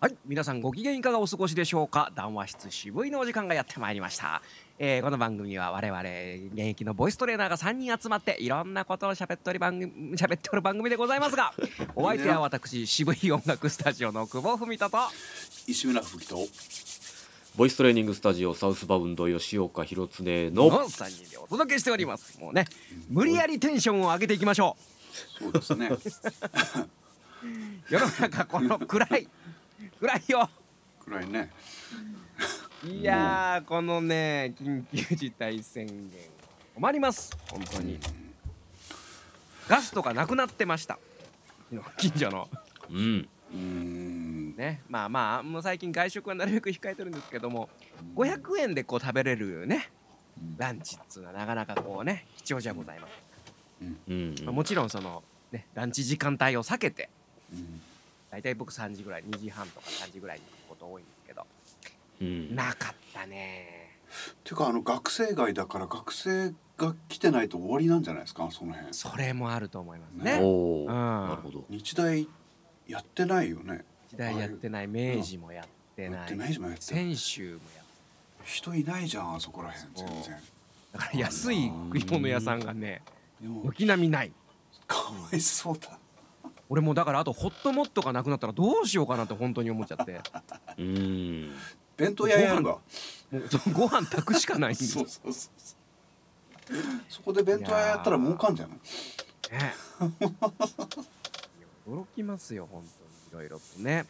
[0.00, 2.12] はい、皆さんご機嫌いかがお過ごしでしょうか？
[2.14, 4.42] 談話室渋いのお時間がやってまいりました、
[4.78, 6.00] えーこの番組は我々
[6.54, 11.52] 現役のボイストレーナーが3人集まっていろんなことを喋っており番組喋っておる番組でございますが
[11.96, 14.96] お相手は私渋い音楽スタジオの久保文人と
[15.66, 16.46] 石村吹と
[17.56, 22.38] ボイストレーニングスタジオサウスバウンド吉岡弘恒のの3人でお届けしております。
[22.38, 22.66] もうね
[23.08, 24.76] 無理やりテンションを上げていきましょ
[25.40, 25.88] そうですね。
[25.88, 25.98] う
[27.90, 29.28] 世の中この暗い
[30.00, 30.48] 暗いよ。
[31.04, 31.50] 暗いね。
[32.84, 36.10] いやーこのね緊急事態宣言
[36.76, 37.36] 困ります。
[37.50, 37.98] 本当に。
[39.68, 40.98] ガスとかなくなってました。
[41.96, 42.48] 近所の。
[42.88, 43.28] うん。
[43.52, 44.56] うーん。
[44.56, 44.82] ね。
[44.88, 47.68] まあまあもう最近外食はなるべく控えてるんですけども
[48.14, 49.90] 500円でこう食べれるね
[50.56, 53.10] ランチっつうのはなかなかこうね貴重じゃございます、
[54.08, 54.34] うん。
[54.44, 57.10] まあもちろんそのねランチ時間帯を避けて
[57.52, 57.80] うん
[58.30, 61.46] 大体僕3時ぐらい2時半とか3時ぐらいに行くこと多いんですけど。
[62.20, 62.54] うん。
[62.54, 63.96] なかったね。
[64.44, 68.50] ていうかあの学生街だから学生が来てないと終わりなんじゃないですか？
[68.50, 68.92] その辺。
[68.94, 70.38] それもあると思いますおね。
[70.40, 70.80] おー。
[70.80, 70.86] うん。
[71.28, 71.64] なるほど。
[71.68, 72.28] 日大
[72.86, 73.84] やってないよね。
[74.08, 76.36] 時代やってない明治もやってない。
[76.36, 76.98] ないじゃないですか。
[76.98, 77.84] 泉州もやっ
[78.44, 80.08] て人いないじゃんあそこら辺そう。
[80.08, 80.36] 全然。
[80.92, 83.02] だから安い食い物屋さんがね
[83.40, 84.32] 軒並みない。
[84.86, 85.98] かわいそうだ
[86.70, 90.20] 俺もだからあとホットモットがなくなったらどうしようかなって本当に思っちゃって。
[90.78, 91.50] うん。
[91.96, 92.80] 弁当屋やるがも
[93.32, 94.74] うそうご飯炊くしかない。
[94.74, 96.76] んですそうそうそうそう。
[97.08, 98.78] そこで弁当屋やったら儲かんじゃない？
[98.78, 99.74] ね。
[101.88, 102.82] 驚きますよ本
[103.32, 103.42] 当に。
[103.42, 104.04] いろいろとね。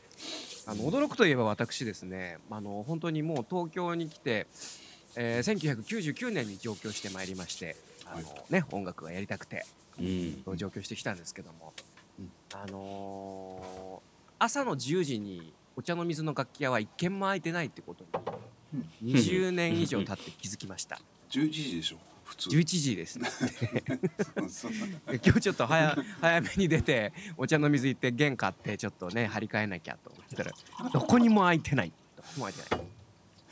[0.66, 2.38] あの驚くといえば私ですね。
[2.50, 4.46] あの本当にもう東京に来て、
[5.16, 9.64] えー1999年に上京してまいりましてあの、ね、音楽がやりたくて
[9.98, 10.42] うん。
[10.56, 11.97] 上京してきたんですけども、うん
[12.54, 14.08] あのー
[14.40, 18.04] 朝の10時にお茶の水の楽器屋は一軒も空いてないってこと
[19.02, 21.00] に20年以上経って気づきました。
[21.30, 21.98] 11時でしょ？
[22.24, 22.48] 普通。
[22.50, 23.28] 11時ですね。
[24.48, 24.72] そう
[25.24, 30.52] 今日ちょっと早早めに出てお茶の水行って玄買ってちょっとね張り替えなきゃと思ったら
[30.92, 31.92] どこにも空いてない。
[32.16, 32.86] どこにも空いてない。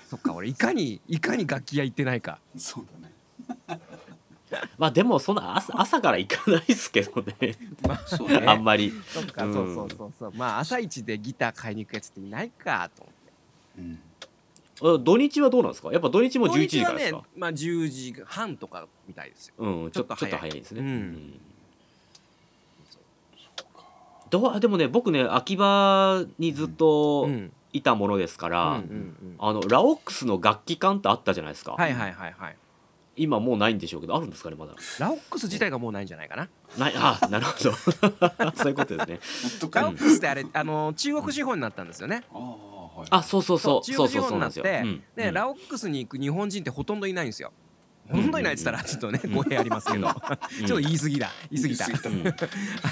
[0.09, 2.39] そっか俺いかにいかに楽器屋行ってないか。
[2.57, 2.96] そうだね
[4.79, 7.57] まあでもそんな朝朝から行かないですけどね。
[7.87, 8.37] まあそうね。
[8.47, 8.93] あんまり。
[9.09, 9.53] そっか、うん。
[9.53, 10.33] そうそうそうそう。
[10.35, 13.33] まあ朝一でギター買いに行くやつっていないかと思って。
[13.79, 14.95] うん。
[14.97, 15.91] あ土日はどうなんですか？
[15.93, 17.19] やっぱ土日も11時からですか？
[17.19, 19.55] 土日はね、まあ10時半とかみたいですよ。
[19.59, 20.51] うんちょっとちょっと早い。
[20.51, 21.41] と早いですね、うん。
[24.29, 27.53] どうでもね僕ね秋葉にずっとうん。
[27.73, 29.37] いたものですから、うんうんうん。
[29.39, 32.57] あのラオックスの楽器館ってあったじゃないですか、はいはいはいはい
[33.17, 34.75] 今もうないんでしょうけどあるんですかねまだ。
[34.99, 36.49] ラオックス自体がもうないんじゃないかな。
[36.79, 37.73] ないあなるほど。
[38.57, 39.21] そういうことですね。
[39.73, 42.25] ラオックスってあれあの中国資本になったんですよね。
[42.33, 42.41] ああ
[43.01, 43.09] はい。
[43.11, 43.83] あそうそうそう。
[43.83, 44.65] 中そう国資本になっそう。
[44.65, 45.23] そうなんですよ、てうん。
[45.25, 45.35] でうん。
[45.35, 47.53] ラオックスに行く日本人ってほとんどいないんですよ。
[48.09, 50.09] ほとんどいないって言ったらちょっとね語弊ありますけど。
[50.13, 51.31] ちょっと言い過ぎだ。
[51.51, 51.87] 言い過ぎた。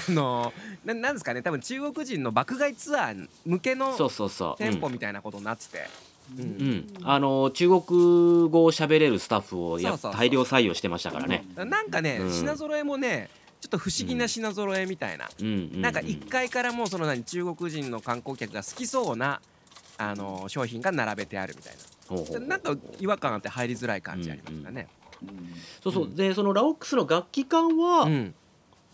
[0.09, 0.53] あの
[0.83, 4.55] ななんですかね多分中国人の爆買いツアー向けのそうそうそう。
[4.57, 5.87] 店舗みたいなことになってて、
[6.37, 6.87] うん。
[7.03, 7.79] あの中国
[8.49, 11.45] 語を喋れるスタッフをや大量採用してましたからね。
[11.55, 12.31] なんかね、うん。
[12.31, 13.29] 品揃えもね
[13.61, 15.29] ちょっと不思議な品揃えみたいな、
[15.81, 19.41] なんか1階からもうその何中国人の観光客が好きそうな
[19.97, 22.39] あの商品が並べてあるみたいな。
[22.47, 24.87] なんか違和感あって入りづらい感じありましたね、
[25.23, 25.29] うん。
[25.81, 26.09] そうそう。
[26.13, 28.35] でそのラオックスの楽器館はうん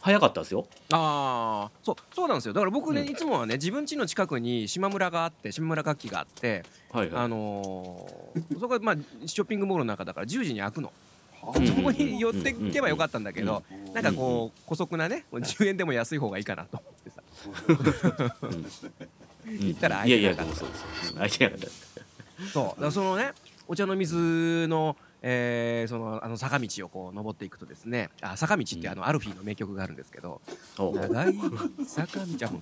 [0.01, 0.66] 早かったですよ。
[0.91, 2.53] ああそうそうなんですよ。
[2.53, 3.07] だから僕ね、うん。
[3.09, 7.23] いつもはね自分家の近くに島村があって島村楽器があって、はいはい。
[7.23, 8.95] あのー そこはまあ
[9.28, 10.91] ショッピングモールの中だから10時に開くの、
[11.41, 11.51] そ
[11.81, 18.35] こに寄っていけばよかったんだけど、うんなんかこう姑息なね10円でも安い方がいいかなと思ってさ。
[18.41, 18.66] うん。
[19.67, 20.56] 行ったら空いてなかった。
[20.56, 22.47] そうそうそう空いてなかった。
[22.53, 22.66] そう。
[22.66, 23.31] だからそのね
[23.67, 30.41] お茶の水の,、えーそのあの坂道をこう登っていくとですねあ坂道ってあのアルフィーの名曲があるんですけど
[30.77, 31.35] 長い
[31.85, 32.61] 坂道はも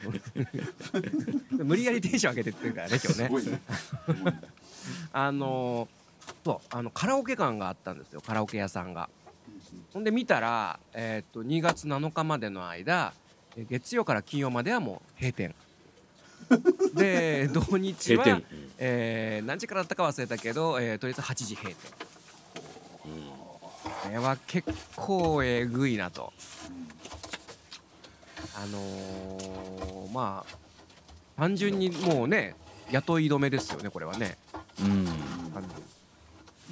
[1.59, 3.61] う無理やりテンション上げてってるからね今日ね。
[5.13, 5.99] あのー
[6.45, 9.09] そうあのカラオケ館があったんですよカラオケ屋さんが。
[9.93, 13.13] ほんで見たら、えーっと2月7日までの間
[13.55, 15.55] え月曜から金曜まではもう閉店。
[16.95, 18.41] で土日は
[18.77, 21.77] えー何時からだったか忘れたけど、えーとりあえず8時閉店。
[21.91, 22.05] こ
[24.09, 26.33] れは結構えぐいなと。
[28.55, 30.57] あのーまあ
[31.37, 32.55] 単純にもうね
[32.91, 34.37] 雇い止めですよねこれはね。
[34.81, 35.05] うん、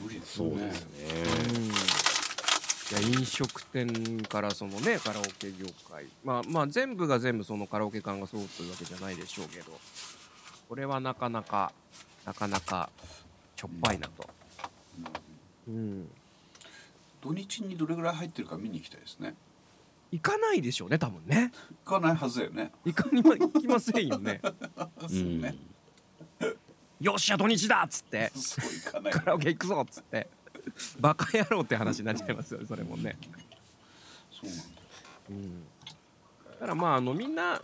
[0.03, 1.69] 無理ですそうですうん。
[1.69, 1.73] ね
[2.89, 6.05] いや飲食店からそのねカラオケ業界。
[6.23, 9.79] まあまあ全部が全部そのカラオケ館がそうというわけじゃないでしょうけど。
[10.67, 11.71] これはなかなか
[12.25, 12.89] なかなか
[13.55, 14.29] しょっぱいなと、
[15.69, 16.09] うん、
[17.27, 19.35] 土日にどれぐらい入ってるか見に行きたいですね。
[20.11, 21.51] 行かないでしょうね多分ね。
[21.85, 22.71] 行かないはずだよね。
[22.85, 24.39] 行かにま行きませんよね。
[25.11, 25.41] うん。
[25.41, 25.55] ね
[27.01, 28.31] よっしゃ土日だっつって。
[28.33, 29.13] そう行かない。
[29.13, 30.29] カラオケ行くぞっつって。
[30.99, 33.17] バカ野郎って話になっちゃいますよねそれもね、
[34.29, 34.63] そうなんだ。
[35.29, 35.63] うん、
[36.51, 37.61] だからまああのみんな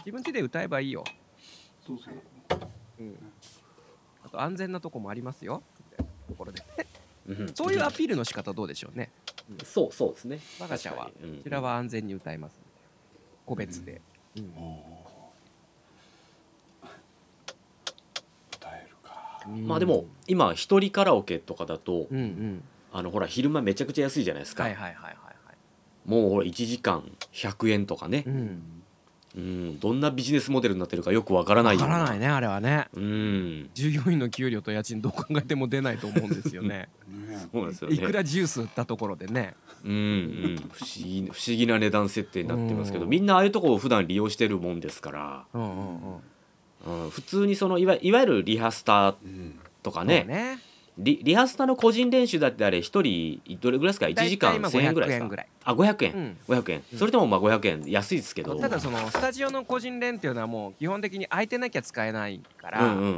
[0.00, 1.02] 自分家で歌えばいいよ、
[1.86, 2.14] そうそう。
[3.00, 3.18] うん、
[4.22, 5.62] あと安全なとこもありますよ。
[6.28, 6.62] ところで。
[6.78, 6.89] うん
[7.54, 9.10] そういうアピールの仕方どうでしょうね。
[9.64, 10.40] そうそうですね。
[10.60, 11.06] 我が社は。
[11.06, 11.12] こ
[11.42, 12.60] ちらは安全に歌います
[13.46, 14.00] 個別で、
[14.36, 14.52] うん
[18.54, 19.42] 歌えるか。
[19.66, 22.62] まあでも今一人カラオケとかだとうんうん。
[22.92, 26.10] あのほら昼間めちゃくちゃ安いじゃないですか、はいはいはいはいはい。
[26.10, 28.24] もうほら1時間100円とかね。
[28.26, 28.79] う、ん
[29.36, 32.88] うん、どんなビジネスモデルになってるかよくわからないわようからないねあれはね。
[32.94, 33.70] うん。
[33.74, 36.88] 従業員の給料と家賃どう考えても出ないと思うんですよね。
[37.08, 37.38] ね。
[37.52, 37.96] そうなんですよね。
[37.96, 39.54] いくらジュース売ったところでね。
[39.84, 40.56] うんうん。
[40.72, 43.10] 不思議不思議な値段設定になってますけどうん。
[43.10, 47.04] みんなああいうとこを普段利用してるもんですから、うんうんうん。
[47.04, 50.20] うん、普通にそのいわいわゆるリハスタうんとかね。
[50.20, 56.38] そうねリリハスタの個人練習だってあれ一人どれぐらいですか？1時間大体今1000円ぐらいです500円かあ500円、うん。
[56.48, 56.82] 500円。
[56.92, 56.98] うん。
[56.98, 57.90] それでもまあ500円。
[57.90, 58.56] 安いですけど。
[58.56, 63.12] ただそのスタジオの個人練っていうのはもう基本的に空いてなきゃ使えないから、うんうんうんうん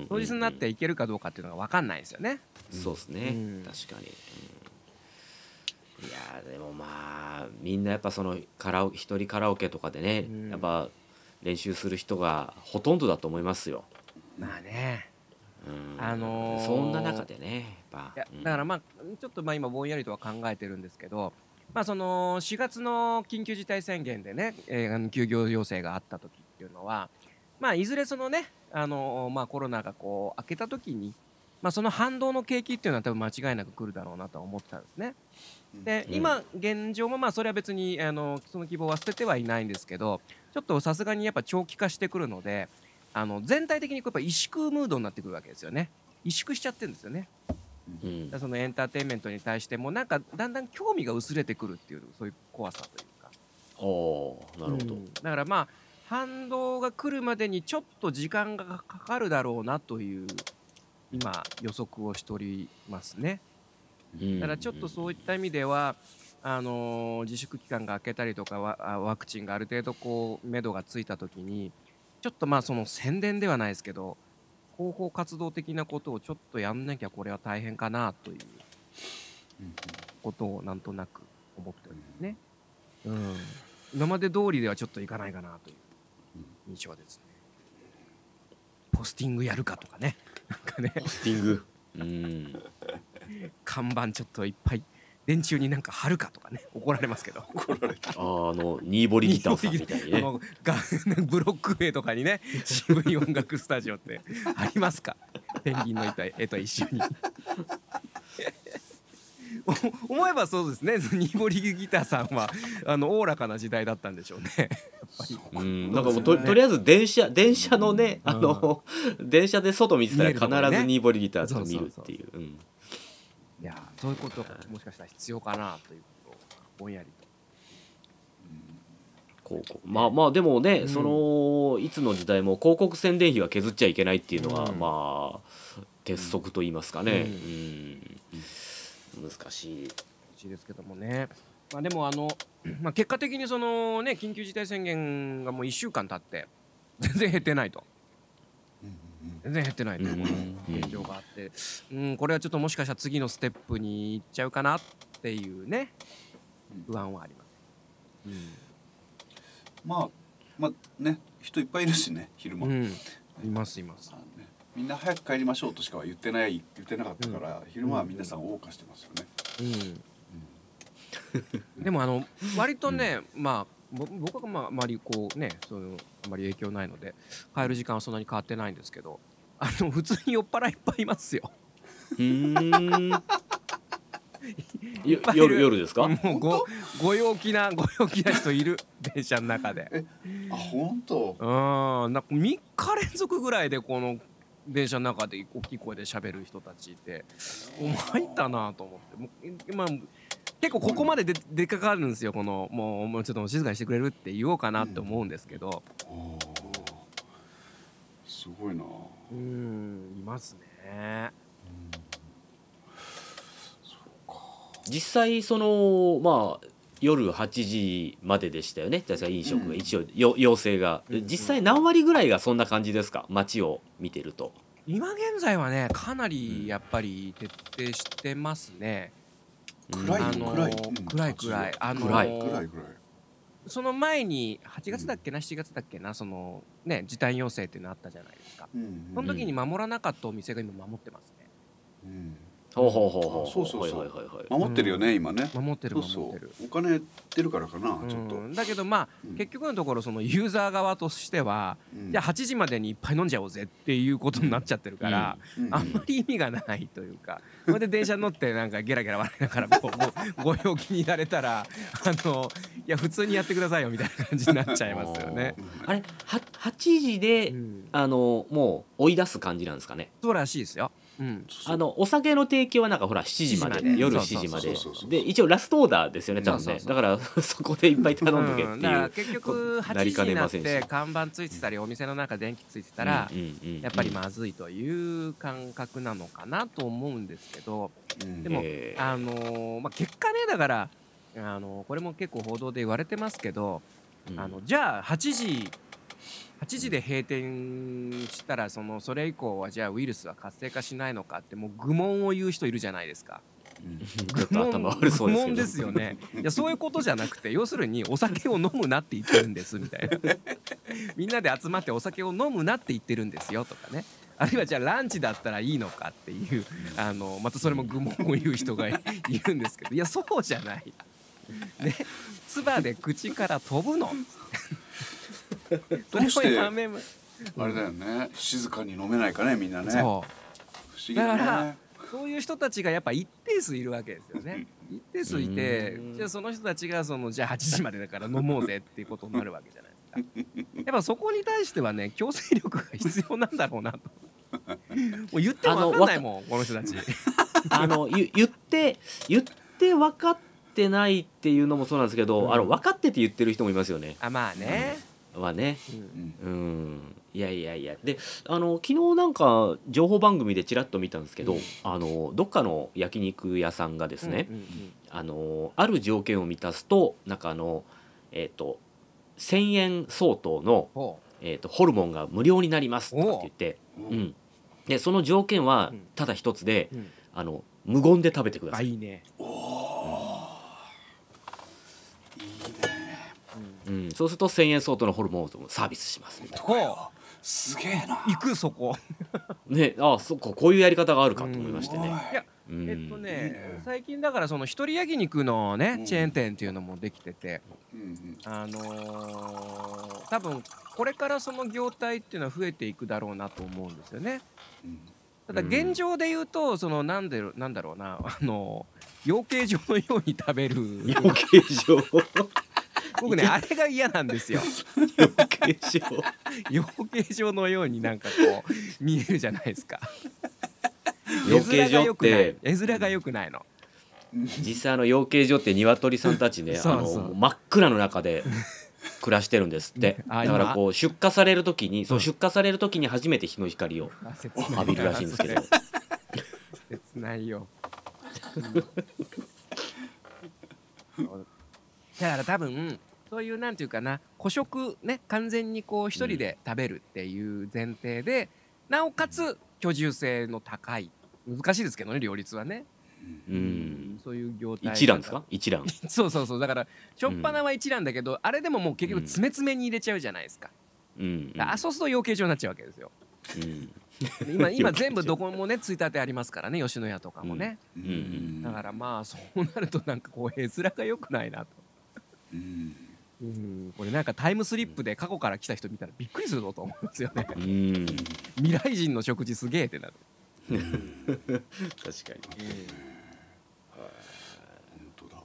[0.00, 0.06] うん。
[0.08, 2.40] 当日になっていけるかどうかっていうのが分かんないんですよね。
[2.70, 3.62] そうですね、うん。
[3.64, 4.06] 確かに、
[6.02, 6.08] うん。
[6.08, 10.50] いやーでもまあみんなやっぱそのカラオ一人カラオケとかでね、うん。
[10.50, 10.88] やっぱ
[11.42, 13.84] 練習する人がほとんどだと思いますよ、
[14.38, 15.06] まあね。
[15.10, 15.15] うん
[15.98, 17.78] あのーそんな中でね
[18.16, 18.42] やっうん。
[18.42, 18.80] だからまあ
[19.20, 21.32] ちょっとまあ今ぼんやりとは考えてるんですけど、
[21.74, 27.08] まあ、その4月の緊急事態宣言でね、えーあの休業要請があった時っていうのは、
[27.60, 31.14] まあ、いずれそのね、あのーまあ、コロナがこう明けた時に、
[31.62, 35.14] まあ、その反動の景気っていうのは多分間違いなく来るだろうなとは思ってたんですね。
[35.84, 36.14] でうん。
[36.14, 40.20] 今現状もまあそれは別にあのその希望は捨ててはいないんですけど
[40.54, 42.68] ちょっとさすがにやっぱ長期化してくるので
[43.16, 45.88] あの全体的にこうやっぱ萎縮ムードになってくるわけですよね。
[46.22, 47.30] 萎縮しちゃってるんですよね。
[48.04, 48.30] うん。
[48.38, 53.30] そのエンターテインメントに対してもなんかだんだん興味が薄れてくるっていうそういう怖さというか。
[53.78, 55.14] おーなるほど、うん。
[55.14, 55.68] だからまあ
[56.04, 60.26] 反動が来るまでにちょっと時間がかかるだろうなという
[61.10, 63.40] 今予測をしておりますね。
[64.20, 64.40] うん。
[64.40, 65.96] だからちょっとそういった意味では
[66.42, 71.72] あのー自粛期間が明けたりとかワクチンがある程度こう目処がついた時に
[72.20, 74.16] ちょっとまあその宣伝ではないですけど
[74.76, 78.38] 広報活動的なことをちょっとやんなきゃこれは大変かなという
[80.22, 81.22] ことをなんとなく
[81.56, 82.36] 思ってるんですね。
[83.06, 83.36] うん、
[83.94, 85.76] 今まで通りではちょっといかないかなという
[86.68, 87.22] 印象ですね。
[88.92, 90.16] ポスティングやるかとかね、
[90.48, 91.64] なんかね、ポスティング。
[91.98, 92.62] うん。
[93.64, 94.82] 看板ちょっといっぱい
[95.26, 97.42] 電柱になんか貼るかとかね、怒られますけど。
[97.52, 100.22] 怒られたあのニーボリギターさんみたいにね。
[101.26, 104.20] ブロック塀とかにね 渋い音楽スタジオって
[104.54, 105.16] ありますか？
[105.64, 107.00] ペンギンの絵と絵と一緒に。
[110.08, 110.98] お思えばそうですね。
[111.12, 112.48] ニーボリギターさんは
[112.84, 114.68] あのおおらかな時代だったんでしょうね。
[115.54, 118.84] うん、なんかもうととりあえず電車電車のね、あの
[119.18, 122.30] 電車で外見てたら必ずニーボリギターと見るっていう。
[123.60, 126.34] うんいやそういうことがもしかしたら必要かなということを
[126.78, 127.26] ぼんやりと。
[129.48, 130.88] 広告まあまあでもね、うん。
[130.88, 134.78] そのいつの時代も広告宣伝費は削っちゃいけないっていうのは、うん。
[134.78, 135.40] まあ
[136.04, 137.14] 鉄則と言いますかね、う
[139.16, 139.22] うん。
[139.22, 139.84] 難しい。
[139.84, 139.94] 欲
[140.36, 141.28] しいですけどもね。
[141.72, 142.28] まあ、でもあの、
[142.82, 146.48] まあ、結果的にそのね緊急事態宣言がもう1週間経って
[147.00, 147.84] 全然減ってないと
[149.44, 150.12] 全然減ってないという
[150.68, 150.78] うん。
[150.78, 151.52] 現状があって、
[151.92, 154.80] うん、これはちょっともしかしたら次のステップに行っちゃうかなっ
[155.22, 155.92] ていうね
[156.86, 157.46] 不安はあります。
[159.84, 160.08] まあ
[160.58, 162.90] まあね人いっぱいいるしね昼間、うん、うん、い
[163.50, 164.10] ますいます。
[164.10, 169.26] ねみんな早く帰りましょうとしかは言ってない言ってなかったから、昼間は皆さん謳歌してますよね、
[171.78, 172.26] うん、でもあの
[172.58, 177.14] 割とね、まあぼ僕はまああまりこうねそのあまり影響ないので
[177.54, 179.20] 帰る時間はそんなに変わってないんですけど
[179.58, 181.50] あの普通に酔っ払いいっぱいいますよ。
[185.34, 186.08] 夜夜ですか？
[186.08, 186.66] もうご
[187.02, 188.76] ご陽気なご陽気な人いる
[189.14, 190.04] 電車の中で。
[190.50, 191.36] あ本当？
[191.38, 192.60] うんなんか3日
[192.96, 194.18] 連続ぐらいでこの
[194.68, 197.24] 電車の中で大きい声で喋る人たちいて
[197.80, 199.30] もう参ったなと思ってもう
[199.72, 199.86] 今
[200.60, 202.32] 結構ここまでで出かかるんですよ。
[202.32, 206.44] このもうもうちょっと静かにしてくれるって言おうかなって思うんですけど、おー
[208.24, 208.84] そすごいな。
[209.32, 211.30] うんいますね。
[214.88, 216.66] 実際そのまあ
[217.00, 219.02] 夜8時まででしたよね。
[219.06, 219.68] 確か飲食うん。
[219.70, 221.02] が一応よ要請が。
[221.10, 221.26] うん。
[221.26, 223.26] 実際何割ぐらいがそんな感じですか？
[223.28, 224.52] 街を見てると。
[224.86, 227.46] 今現在はねかなりやっぱり徹
[227.84, 229.12] 底してますね、
[229.90, 230.72] 暗いあの暗い。
[230.72, 231.74] うん暗い暗い。
[231.78, 232.28] あの暗い。
[232.28, 232.68] 暗い暗い。
[233.68, 238.68] その前に8月だっけな7月だっけなそのね時短要請っていうのあったじゃないですか。
[238.74, 239.10] うん。
[239.14, 241.50] その時に守らなかったお店が今守ってますね。
[242.04, 242.36] うん
[242.76, 243.48] ほうほうほうほう。
[243.48, 244.00] あそうそうそう。
[244.00, 244.46] はいはいはいはい。
[244.50, 245.50] 守ってるよね今ね。
[245.54, 246.52] 守ってるそうそ守ってる。
[246.60, 247.00] うお金
[247.34, 248.36] 出るからかなちょっと。
[248.36, 249.36] うんだけどまあ、うん。
[249.36, 252.12] 結局のところそのユーザー側としては、うん。
[252.12, 255.74] じゃあ8時までにいっぱい飲んじゃおうぜっていうことになっちゃってるから、うん。
[255.74, 259.90] あんまり意味がないというかそれで電車に乗ってなんかゲラゲラ笑いながらこ
[260.38, 261.66] うごご陽気になれたらあ
[262.26, 262.50] の
[262.86, 265.56] いや普通にやってくださいよみたいな感じになっちゃいますよね。
[265.86, 266.40] あれは
[266.70, 267.88] 8時で、うん。
[267.92, 270.10] あのもう追い出す感じなんですかね？
[270.22, 270.90] そうらしいですよ。
[271.18, 273.98] うん、あのお酒の提供はなんかほら7時まで7時まで。
[273.98, 276.78] 夜そうそう7時までで一応ラストオーダーですよね多分ね。
[276.84, 278.76] だからそこでいっぱい頼んどけってう。
[278.76, 278.80] ん。
[278.82, 283.30] だからいう結局8なりか時になって看板ついてたりお店の中電気ついてたら
[283.82, 287.90] やっぱりまずいという感覚なのかなと思うんですけど
[288.22, 288.42] うん。
[288.42, 290.88] でもえーあのーまあ結果ねだから
[291.38, 293.80] あのこれも結構報道で言われてますけど
[294.30, 294.38] うん。
[294.38, 295.70] あのじゃあ8時
[296.62, 303.40] 8時で閉店したらそのそれ以降はじゃあウイルスは活性化しないのかってもう愚問を言う人いるじゃないですか。
[303.84, 306.16] うんちょっと頭悪そうですですよね。
[306.34, 310.18] いやそういうことじゃなくて要するにお酒を飲むなって言ってるんですみたいな。
[311.16, 314.04] みんなで集まってお酒を飲むなって言ってるんですよとかね。
[314.38, 316.64] あるいはじゃあランチだったらいいのかっていう
[316.96, 318.98] あのまたそれも愚問を言う人がい
[319.44, 320.92] るんですけどいやそうじゃない。
[321.80, 321.94] ね、
[322.48, 324.10] 唾で口から飛ぶの。
[326.10, 326.58] どうして
[327.58, 330.24] あれだよね静かに飲めないかねみんなね不そう思
[331.08, 331.78] 議だだからね
[332.10, 334.66] そういう人たちがやっぱ一定数いるわけですよね。
[334.90, 340.82] 一定数いてうんじゃあその人たちがそのじゃあ8時までだから飲もうぜっていうことになるわけじゃないですか。
[340.82, 343.98] やっぱそこに対してはね強制力が必要なんだろうなと。
[343.98, 344.08] も
[345.32, 346.94] う言っても分かんないもんこの人たち。
[347.70, 349.42] あのゆ言って言っ
[349.78, 350.38] て分かっ
[350.74, 354.16] てないっていうのもそうなんですけど、うんあの分かってて言ってる人もいますよね。
[354.20, 354.96] あまあね。
[355.40, 355.78] はね。
[355.92, 357.16] うんうんうん。
[357.34, 358.16] いやいやいやで
[358.46, 364.64] あの昨日なんか情報番組でちらっと見たんですけど、うんあのどっかの焼肉屋さんがですね、うんうん
[365.10, 367.84] あのある条件を満たすとなんかあの
[368.32, 368.78] えっ、と
[369.38, 374.34] 1,000円相当の、ほえー、とホルモンが無料になりますとかって言って、ううんん、
[374.86, 376.96] でその条件はうんただ一つで、う。
[376.96, 377.06] うん
[377.38, 378.86] あの無言で食べてください。
[378.86, 379.22] あいいね。
[379.38, 379.46] おー
[382.38, 382.48] いい
[382.80, 382.96] ね
[383.86, 386.78] うん、そうすると1,000円相当のホルモンをサービスしますみたいほう
[387.42, 388.96] すげえな行くそこ。
[389.68, 389.76] な。
[389.76, 392.02] ねあそっかこういうやり方があるかと思いましてね。
[392.02, 397.62] おいいやうんえっとね最近だからその一人焼肉のねうんチェーン店っていうのもできてて。
[397.94, 400.62] うんうんあのー多分
[400.96, 404.40] これからその業態っていうのは増えていくだろうなと思うんですよね。
[404.84, 404.98] うん
[405.46, 408.84] ただ現状で言うとそのなんでなんだろうなあの
[409.24, 410.74] 養鶏場のように食べる
[411.06, 412.02] 養鶏場？
[413.20, 414.60] 僕ねあれが嫌なんですよ。
[415.16, 416.00] 養鶏場。
[416.70, 420.00] 養鶏場のようになんかこう見えるじゃないですか。
[421.48, 422.56] 養鶏場って。
[422.62, 423.64] 絵面が良くないの。
[424.32, 428.44] 実際あの養鶏場って鶏さんたちねあの真っ暗の中で
[429.22, 430.24] 暮らしてるんですって。
[430.28, 434.10] あだから今こう出荷される時にそう出荷される時に初めて日の光を
[434.72, 435.62] 浴びるらしいんですけど。
[436.88, 437.66] 切ないよ。
[442.20, 448.48] だから多分そういうなんていうかな個食ね完全にこう一人で食べるっていう前提で、
[448.88, 451.10] なおかつ居住性の高い。
[451.46, 452.84] 難しいですけどね両立はね、
[453.48, 454.20] うん。
[454.24, 455.44] そういう業態一覧ですか？
[455.50, 456.60] 一覧 そうそうそう。
[456.60, 460.70] だからしょっぱなは一覧だけど、あれでももう結局詰め詰めに入れちゃうじゃないですか、
[461.18, 461.52] うん。
[461.58, 463.10] あそうすると養鶏場になっちゃうわけですよ。
[463.56, 464.54] うん。
[464.54, 468.02] 今 今全部どこもねついたてありますからね吉野家とかもね、うん。
[468.02, 468.62] うん。
[468.62, 471.66] だからまあそうなるとなんかこう絵面が良くないなと。
[472.52, 472.96] うん。
[473.38, 477.46] うん、これなんかタイムスリップで過去から来た人見たらびっくりするぞと思いますよね。
[477.54, 478.06] うん。
[478.56, 480.14] 未来人の食事すげえってなる、
[480.68, 481.62] 確かに。
[483.94, 484.08] 本
[485.16, 485.42] 当だ。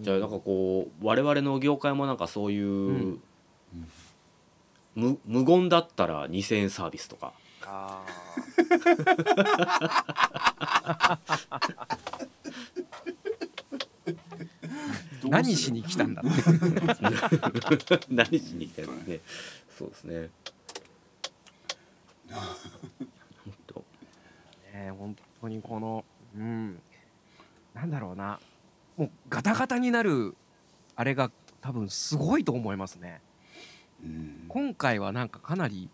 [0.00, 3.22] じゃあなんかこう我々の業界もなんかそういう、ん。
[4.96, 7.32] 無無言だったら2,000円サービスとか。
[7.66, 8.04] あ
[15.22, 16.30] どうする何しに来たんだって。
[18.08, 19.20] 何しに行ったんですね
[19.76, 20.30] そうですね。
[23.66, 23.84] と
[24.72, 26.04] ね本当にこの
[26.36, 26.80] うん。
[27.74, 28.38] なんだろうな。
[28.96, 30.36] もうガタガタになる
[30.94, 33.20] あれが多分すごいと思いますね。
[34.04, 34.44] うん。
[34.48, 35.90] 今回はなんかかなり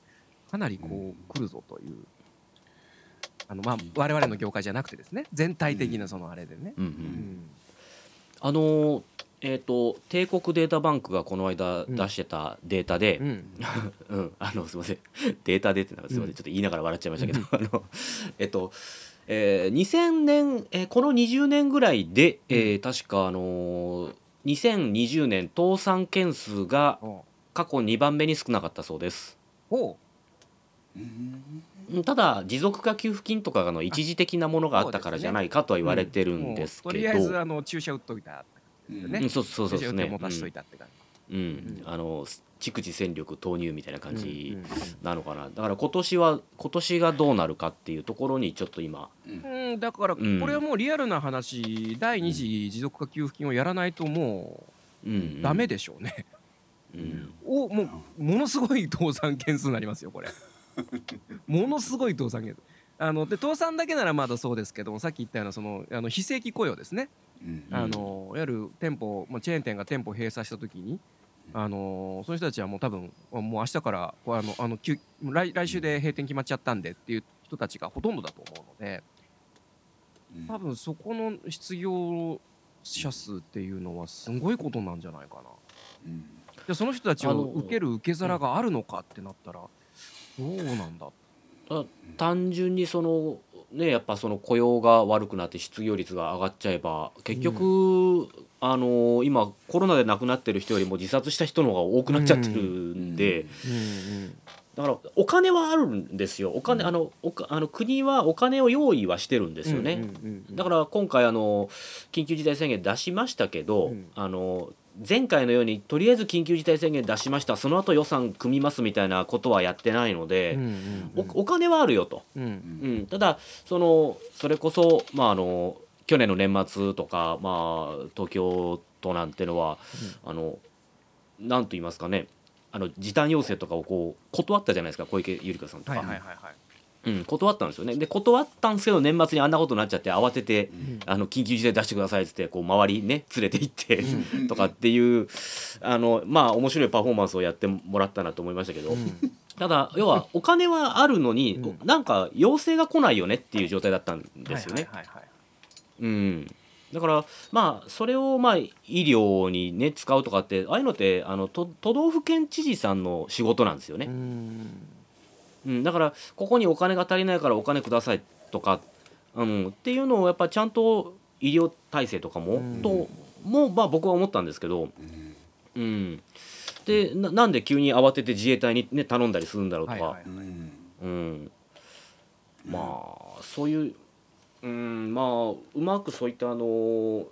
[0.51, 2.05] かなりこう来るぞという。
[3.49, 5.25] あのまあ我々の業界じゃなくてですね。
[5.33, 6.75] 全体的なそのあれでね。
[6.77, 6.87] うん。
[6.87, 6.95] ううん。
[6.95, 7.51] ん。
[8.43, 9.03] あのー
[9.43, 13.45] えっ、と帝国データバンクがこの間うん出してたデータで、うん。
[14.09, 14.99] うん、 あのすみません。
[15.45, 16.35] データでってなんかすみません、うん。
[16.35, 17.83] ちょっと言いながら笑っちゃいましたけど、あの
[18.39, 18.73] えっと、
[19.27, 24.15] えー、2000年、えーこの20年ぐらいで、えー確かあのー
[24.47, 29.39] 2020年倒産件数がお過去2番目に少なかったそうです。
[29.71, 29.97] おう。
[32.05, 38.45] ただ持続化給付金とかの一時的なものがあったからじゃないかとは言われてるんですけど、もうとりあえずあの注射打っといた
[38.91, 39.13] うん。
[39.13, 39.21] ね。
[39.23, 40.07] うんそうそうそう注ですね。
[40.07, 40.89] 持たしといたって感
[41.31, 41.39] うん。
[41.39, 41.83] うん。
[41.87, 42.27] あの
[42.61, 44.59] 蓄次戦力投入みたいな感じ
[45.03, 45.49] なのかな。
[45.49, 49.73] だから今年は今年がどうなるかっていうところにちょっと今うん。
[49.73, 50.39] うんだからこん。
[50.41, 54.65] れはもうリアルな話第二次持続化給付金をやらないとも
[55.07, 55.39] うん。
[55.39, 56.27] うダメでしょうね。
[56.95, 57.33] うん。
[57.47, 60.29] おもうものすごい倒産件数になりますよこれ。
[61.47, 62.61] ものすごい倒産件数
[63.03, 67.09] あので倒産だけならまだそうですけどもさっき言ったようなそのあの非正規雇用ですね、
[67.43, 71.01] うんあのいわゆる店舗、まあ、チェーン店が店舗閉鎖した時に
[71.55, 79.03] あのそういう人たちはもう多分もう明日からあのあの急来来週で閉店決まっちゃったんでっていう人たちがほとんどだと思うので
[80.37, 80.47] うん。
[80.47, 82.39] 多分そこの失業
[82.83, 85.43] 者数っていうのはすごいことなんじゃないかな。
[86.07, 86.25] うん。
[86.67, 89.71] でその人たちをあの受ける受け皿があるのかってなったらど
[90.39, 91.07] うなんだ
[92.17, 93.39] 単純にその
[93.73, 98.29] ねやっぱその雇用が悪くなって失業率が上がっちゃえば結局、
[98.61, 104.39] あの今コロナで亡くなってる人よりも自殺した人の方が多くなっちゃってるんで、うん。
[104.77, 106.53] だからお金はあるんですよ。
[106.53, 110.05] お金、あのおかあの国はお金を用意はしてるんですよね。
[110.53, 111.69] だから今回あの
[112.13, 114.07] 緊急事態宣言出しましたけど、うん。
[114.15, 114.71] あの
[115.09, 117.57] 前回のようにとりあえず緊急事態宣言出しました。
[117.57, 120.59] その後予算組みますみたいなことはやってないので、
[121.17, 122.23] おお金はあるよと。
[122.37, 122.51] うんうん。
[122.83, 129.79] うん、ただそのそれこそ、まあ、あの去年の年末とか、まあ、東京都なんてのは、
[130.25, 130.59] あの
[131.39, 132.27] なんと言いますかね。
[132.73, 136.70] あの時短要請とかをこう断ったじゃないですか小池百合子さんとか、はいはいはいはい
[137.07, 137.97] うん、断ったんですよね。
[137.97, 140.71] で断ったんですけど年末にあんなことになっちゃって慌てて、
[141.07, 144.05] あの緊急事態出してくださいっつってこう周りね連れて行って、
[144.49, 145.27] とかっていう
[145.81, 148.95] あのまあ面白いパフォーマンスをやってもらったなと思いましたけど、
[149.59, 151.79] ただ要はお金はあるのに、うん。
[151.87, 154.87] なんか要請が来ないよねっていう状態だったんですよね。
[156.01, 156.47] うん、
[156.93, 164.07] だからまあそれをまあ医療にね使うとかってああいうのってあの都都道府県知事さんの仕事なんですよね。
[164.07, 165.00] うん
[165.67, 168.81] うん、だからここにお金が足りないからお金くださいとか、
[169.35, 172.83] うん、っていうのをやっぱちゃんと医療体制とかも、うん。
[172.83, 173.09] と
[173.45, 175.37] もまあ僕は思ったんですけど、うん。
[175.77, 176.23] うん、
[176.85, 181.51] でななんで急に慌てて自衛隊に、ね、頼んだりするんだろうとか、うんうん、
[182.67, 183.05] ま
[183.39, 183.95] あそういう、
[184.63, 187.25] うん、まあうまくそういったあのい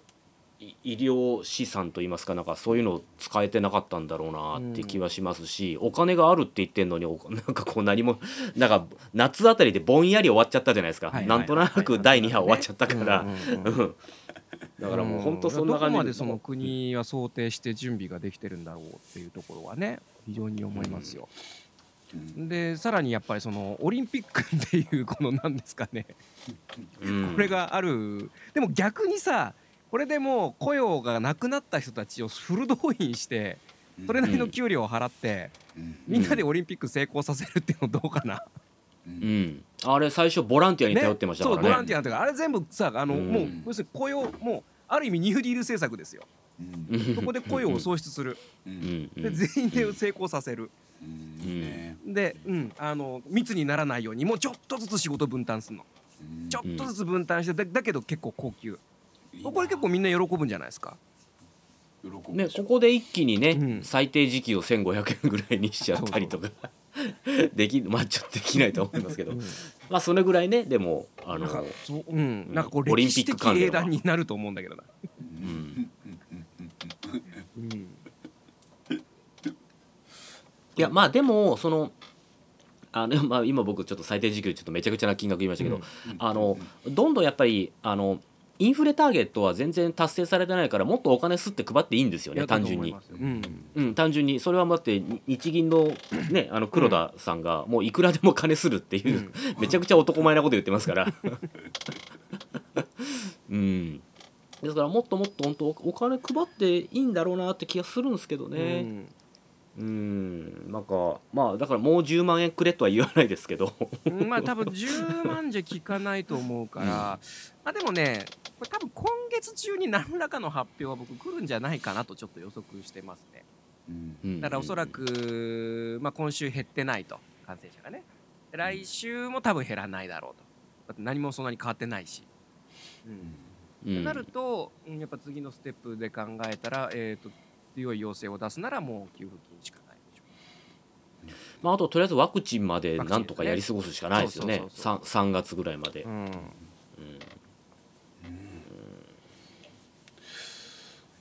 [0.60, 8.18] 医療資産といいますかなんかそういうのを使えてなかったんだろうなって気はしますし、お金があるって言ってんのにお なんかこう何も
[8.56, 13.94] なんか夏あたりでぼんやり終わっちゃったじゃないですか、はいはいなんとなく第2波終わっちゃったから、うんうんうんうん。
[14.80, 15.92] だからもう本当そんな感じ。
[15.92, 21.28] どこまでその国は想定して準備ができてるんだろうっていうところはね非常に思いますよ。
[22.14, 22.48] うん。
[22.48, 26.06] でさらにやっぱりそのオリンピックっていうこの何ですかね。
[27.02, 27.32] うん。
[27.34, 28.30] これがある。
[28.54, 29.54] でも逆にさ
[29.90, 33.58] これでもう雇用がなくなった人たちをフル動員して
[34.06, 35.96] それなりの給料を払ってうん。
[36.06, 38.42] みんなでオリンピック成功させるっていうのどうかな、
[39.06, 39.42] ううん。
[39.44, 41.62] ん、あれ最初ボランティアに頼ってましたからね。
[41.62, 43.32] そうボランティアとかあれ全部さあの、うん。
[43.32, 46.22] もう要するに雇用もうある意味ニューディール政策ですよ。
[46.60, 47.14] うん。
[47.14, 48.36] そこで雇用を創出する。
[49.16, 50.70] で全員で成功させる。
[51.02, 51.60] うん。
[51.62, 55.86] ねで、うん、あの密にならないようにもうちょっとずつ仕事分担するの。
[56.20, 56.48] うん。
[56.48, 58.78] ちょっとずつ分担してだだけど結構高級
[59.42, 60.96] これ結構みんな喜ぶんじゃないですか？
[62.02, 63.82] 喜ぶねここで一気にね、うん。
[63.82, 66.50] 最低時給を1500円ぐらいにしちゃったりとか。
[67.54, 69.38] できまあちょっとできないと思いますけど、うん。
[69.88, 73.68] まあそれぐらいねでもあのなんかそう、うん、なんかこうオリン歴史的ピック関連は。
[73.68, 74.82] 英断になると思うんだけどな、
[75.42, 75.90] うん。
[77.56, 77.88] うん、
[80.76, 81.92] いやまあでもその
[82.90, 85.80] あの、まあ、今僕ちょっと最低時給ちょっとめちゃくちゃな金額言いましたけど、
[86.18, 88.20] あのどんどんやっぱりあの
[88.58, 92.94] インフレターゲットは全然達成されてないからもっとお金吸って配っていいんですよね単純に。
[93.12, 93.64] うん。
[93.76, 94.40] うん、単純に。
[94.40, 95.92] それはだってに日銀の,、
[96.30, 101.12] ね、あの黒田さんがもういくらでも金するっていう、 めちゃくちゃ男前なこと言ってますから。
[103.50, 104.02] うん、
[104.62, 109.06] ですからもっともっと本当お金配っていいんだろうなって気がするんですけどね。
[109.78, 113.72] うん、なんかまあだからもう10万円くれとは言わないですけど。
[114.06, 117.18] うんまあ多分10万じゃ効かないと思うから、ま
[117.64, 118.24] あでもね
[118.58, 123.44] これ多分今月中に何らかの発表は僕来るんじゃないかなとちょっと予測してますね。
[123.88, 124.16] うん。
[124.24, 128.02] うんだからおそらく、まあ、今週減ってないと感染者がね。
[128.50, 130.44] で来週も多分減らないだろうと。
[130.88, 132.26] だって何もそんなに変わってないし、
[133.06, 133.94] うん。
[133.94, 134.02] うん。
[134.02, 137.30] となると、うんやっぱ次のステップで考えたら、えー、と
[137.78, 144.58] 強い要請を出すならもう給付金しかないでしょまあ、あととりあえずワクチンまでなんとかやり過ごすしかないですよね。
[144.58, 146.02] そうそうそう 3, 3月ぐらいまで。
[146.02, 146.08] う。
[146.08, 146.26] ん。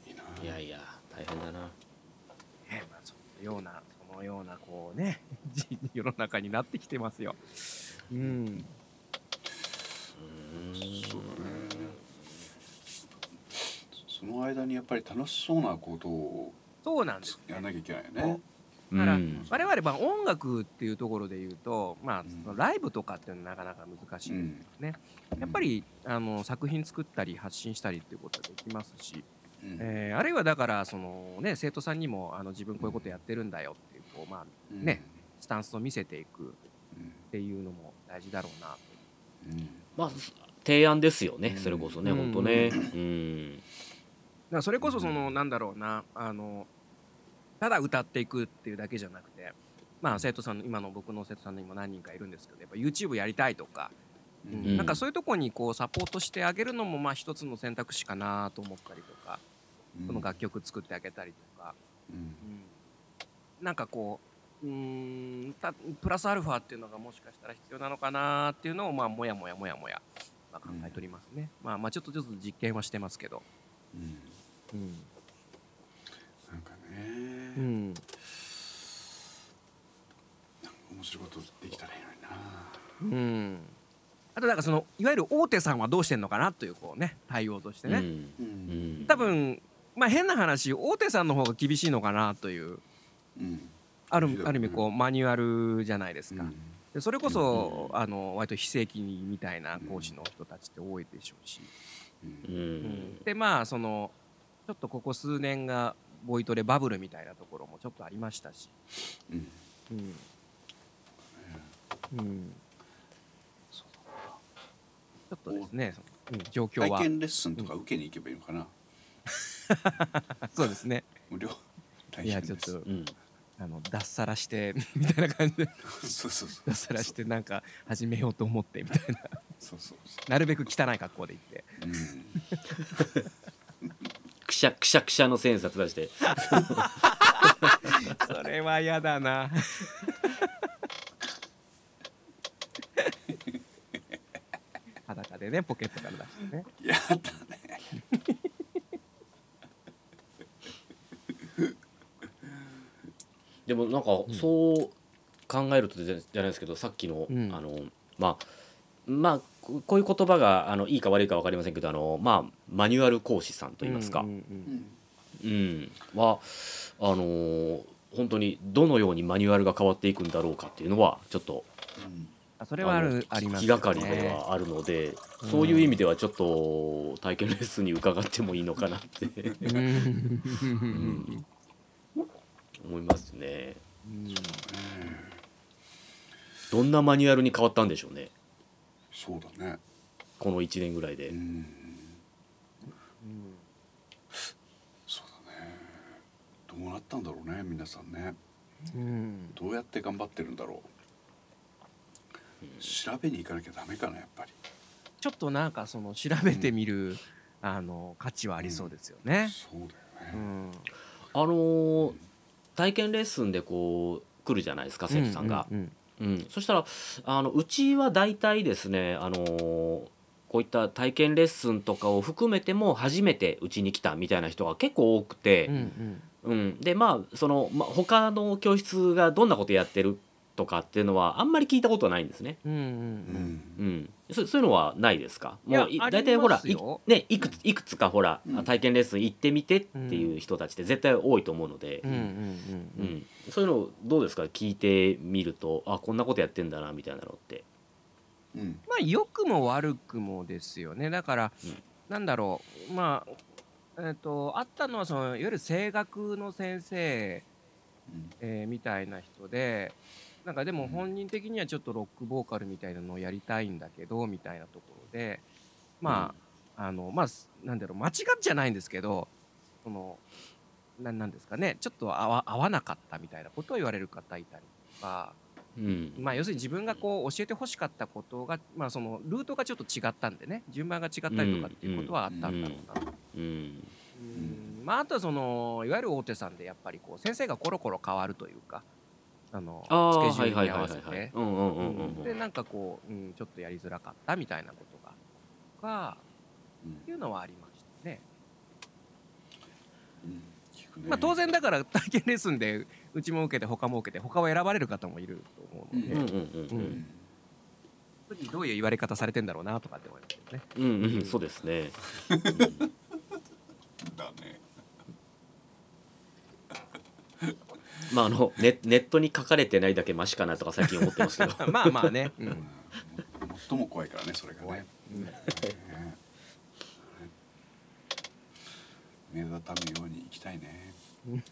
[0.08, 0.80] いいないやいや
[1.16, 1.60] 大変だな。
[2.72, 5.22] ねまあ、そのようなそのようなこうね
[5.54, 7.36] じ 世の中になってきてますよ。
[8.12, 8.66] うん、
[11.08, 11.98] そうだね
[14.20, 16.54] その間にやっぱり楽しそうなことを
[16.84, 17.40] そうなんです。
[17.48, 18.40] やらなきゃいけないよね。
[18.92, 19.46] だからうん。
[19.50, 22.30] 我々まあ音楽っていうところで言うと、まあうん。
[22.30, 24.94] そのライブとかっていうのはなかなか難しいんですよね。
[25.40, 29.24] やっぱりあの作品作ったり発信したりっていうことはできますし、
[29.64, 29.78] うん。
[29.82, 34.86] えーあるいはだからそのね生徒さんにもあの自分こういうことやってるんだよっていうこうまあうん。
[34.86, 35.04] ね
[35.42, 36.48] スタンスを見せていくうん。
[36.48, 36.52] っ
[37.32, 38.78] ていうのも大事だろうなと。
[39.52, 39.70] うん。
[39.98, 40.12] まあ
[40.66, 41.58] 提案ですよねうん。
[41.58, 42.18] それこそねうん。
[42.18, 42.70] 本当ね。
[42.72, 43.60] うん
[44.52, 46.66] だそれこそそのなんだろうなあの
[47.60, 49.52] ただ歌っていくっていうだけじゃなくて
[50.02, 53.92] まあ生徒さん今の僕の生徒さんにも何人かいるんですけどやっぱ YouTube やりたいとか、
[54.46, 54.64] ううん。
[54.74, 54.78] ん。
[54.78, 59.40] なんかそういうとこにこうサポートしてあげるのもまあ一つの選択肢かなと思ったりとか、
[60.06, 61.76] その楽曲作ってあげたりとか、
[62.10, 62.16] うん。
[62.16, 62.68] うん。
[63.60, 64.22] なんかこ
[64.62, 70.02] ううーんたプラスアルファっていうのがもしかしたら必要なのかなっていうのをまあもやもやもやもや、
[70.52, 73.44] まあ、考えておりますね、まあまあちょっとずつ実験はしてますけど、
[73.94, 74.27] うん
[74.74, 74.96] うん。
[76.52, 77.94] なんかうねん、
[80.92, 82.28] 面白いことできたらいいのにな。
[83.00, 83.60] うん、
[84.36, 89.06] あとなんかそのいわゆる大手さんはどうしてんのかなというこうね対応としてね、うん。
[89.08, 89.62] 多分
[89.96, 92.80] まあ変な話大手さんの方が厳しいのかなという
[93.40, 93.70] うん。
[94.10, 96.56] あるある意味こうマニュアルじゃないですか、うん。
[96.94, 101.60] でそれこそ、あの割と非正規みたいな講師の人たちって多いでしょうし、
[102.24, 103.16] ううんん。
[103.26, 104.10] でまあその
[104.68, 108.68] ちょっとここ数年がボイトレバブルみたいなところもちょっとありましたし、
[109.32, 109.48] うん。
[109.92, 110.14] うん。
[112.20, 112.52] うん、
[113.72, 115.94] ちょっとですね、
[116.34, 116.90] うん、状況は。
[116.98, 118.68] 体験レッスンとか受けに行けばいいのかな？
[120.54, 121.06] そうですね。
[121.30, 121.50] 無料。
[122.12, 123.06] 体いやちょっとうん。
[123.60, 125.70] あの脱サラして みたいな感じで。
[126.02, 126.64] そうそうそう。
[126.68, 129.22] 脱サラしてなんか始めようと思ってみたいな。
[129.62, 131.64] そうそうそなるべく汚い格好で行って。
[131.84, 131.94] ううん
[134.48, 136.10] くしゃくしゃくしゃの千円札出して。
[138.28, 139.52] それは嫌だな。
[145.06, 146.66] 裸でねポケットから出してね。
[146.82, 147.22] やだね。
[153.66, 154.90] でもなんかそう
[155.50, 157.54] 考えるとじゃじゃないですけどさっきの、うん。
[157.54, 157.82] あの
[158.18, 158.46] まあ
[159.06, 164.34] まあここういう言葉があのいいか悪いか分かりませんけどあのまあマニュアル講師さんといいますか、うんうん
[165.44, 166.40] うんうん、は
[167.02, 167.82] あのー
[168.16, 171.66] 本当にどのようにマニュアルが変わっていくんだろうかっていうのはちょっと
[171.98, 172.28] うん。
[172.58, 175.14] あそれはあるあります気がかりではあるので、
[175.52, 179.26] そういう意味ではちょっと体験レッスンに伺ってもいいのかなって。
[179.62, 181.46] うん。
[182.84, 183.76] 思いますね。
[184.08, 184.34] うん。
[186.72, 188.30] どんなマニュアルに変わったんでしょうね
[189.18, 189.80] そうだね。
[190.38, 191.30] この1年ぐらいで。
[191.30, 191.66] うん。
[195.08, 195.76] そうだね。
[196.68, 198.36] どうなったんだろうね皆さんね。
[198.94, 199.56] うん。
[199.56, 200.84] どうやって頑張ってるんだろ
[202.62, 202.68] う。
[202.80, 204.52] 調べに行かなきゃダメかなやっぱり。
[205.20, 207.18] ちょっとなんかその調べてみる、
[207.64, 209.50] あの価値はありそうですよね。
[209.52, 210.34] そうだよね。
[210.34, 210.72] うん。
[211.34, 212.14] あのー
[212.76, 215.66] 体験レッスンでこう来るじゃないですか生徒さんが。
[215.72, 215.92] うんうんうん、
[216.50, 216.86] そしたら
[217.26, 220.02] あのうちは大体ですね、あのー
[220.50, 225.68] こういった体験レッスンとかを含めても初めてうちに来たみたいな人が結構多くて。
[225.68, 226.22] うんう、ん。
[226.44, 226.78] うん。
[226.80, 230.18] でまあその、まあ、他の教室がどんなことやってる
[230.58, 232.58] とかっていうのはあんまり聞いたことないんですね。
[232.66, 232.90] うんうんううん。
[232.90, 235.58] んうん、そそういうのはないですか？
[235.68, 236.76] いやもういあり大体ほらい,、
[237.08, 238.64] ね、いくついくつかほら、うん。
[238.66, 242.22] 体験レッスン行ってみてっていう人たちって絶対多いと思うので、うんうんう
[243.00, 243.06] うん。
[243.06, 243.26] ん。
[243.52, 244.44] そういうのどうですか？
[244.44, 247.64] 聞いてみるとあこんなことやってんだなみたいなのって。
[248.56, 248.80] うん。
[248.90, 251.10] まあ良くも悪くもですよね。
[251.12, 251.84] だから、うん。
[252.10, 252.94] なんだろう。
[252.94, 253.32] まあ
[254.00, 257.44] えっ、とあったのはそのいわゆる声楽の先生、
[258.12, 258.30] うん。
[258.42, 259.92] えーみたいな人で
[260.48, 265.42] なんかでも本人的にはちょっとロックボーカルみたいなのをやりたいんだけどみたいなところで
[266.00, 266.34] ま
[266.78, 269.28] あ、あのまあすなんだろう間違っちゃないんですけど
[269.84, 270.18] その
[271.02, 274.64] ななんですかねちょっと合わ合わなかったみたいなことを言われる方いたり
[274.96, 275.34] とか。
[275.78, 276.14] うん。
[276.18, 283.14] まあ、要するに自分がこう教えてほしかったことが、まあ、そのルートがちょっと違ったんでね順番が違ったりとかっていうことはあったんだろうなと。
[283.36, 283.42] うん。
[283.42, 283.46] う
[284.24, 284.82] ん。
[284.84, 288.82] まあ、あとはそのいわゆる大手さんでやっぱりこう先生がコロコロ変わるというか
[289.58, 289.84] あの
[290.34, 295.14] スケジュールに合わせはいはいはいはいてでなんかこう、うん、ちょっとやりづらかったみたいなことが
[295.78, 296.18] とか
[296.86, 296.94] うん。
[296.94, 298.20] っていうのはありましたね。
[300.26, 300.32] うん。
[301.04, 307.06] ねまあ、当然だから体験レッスンでうちも受けて他も受けて他を選ばれる方もいると思うので、うん
[308.52, 310.64] どういう言われ方されてんだろうなとかって思いますけどね。
[310.76, 311.92] うんうんうんそうですね。
[314.18, 314.57] だね
[318.14, 321.54] まああのネネットに書かれてないだけマシかなとか最近思ってますけど。
[321.72, 322.32] まあまあね。
[322.40, 322.50] ううん。
[322.50, 322.68] ん
[323.68, 324.86] 最も怖いからねそれがね。
[329.34, 330.94] 目立たぬように生きたいね。
[331.26, 331.44] 本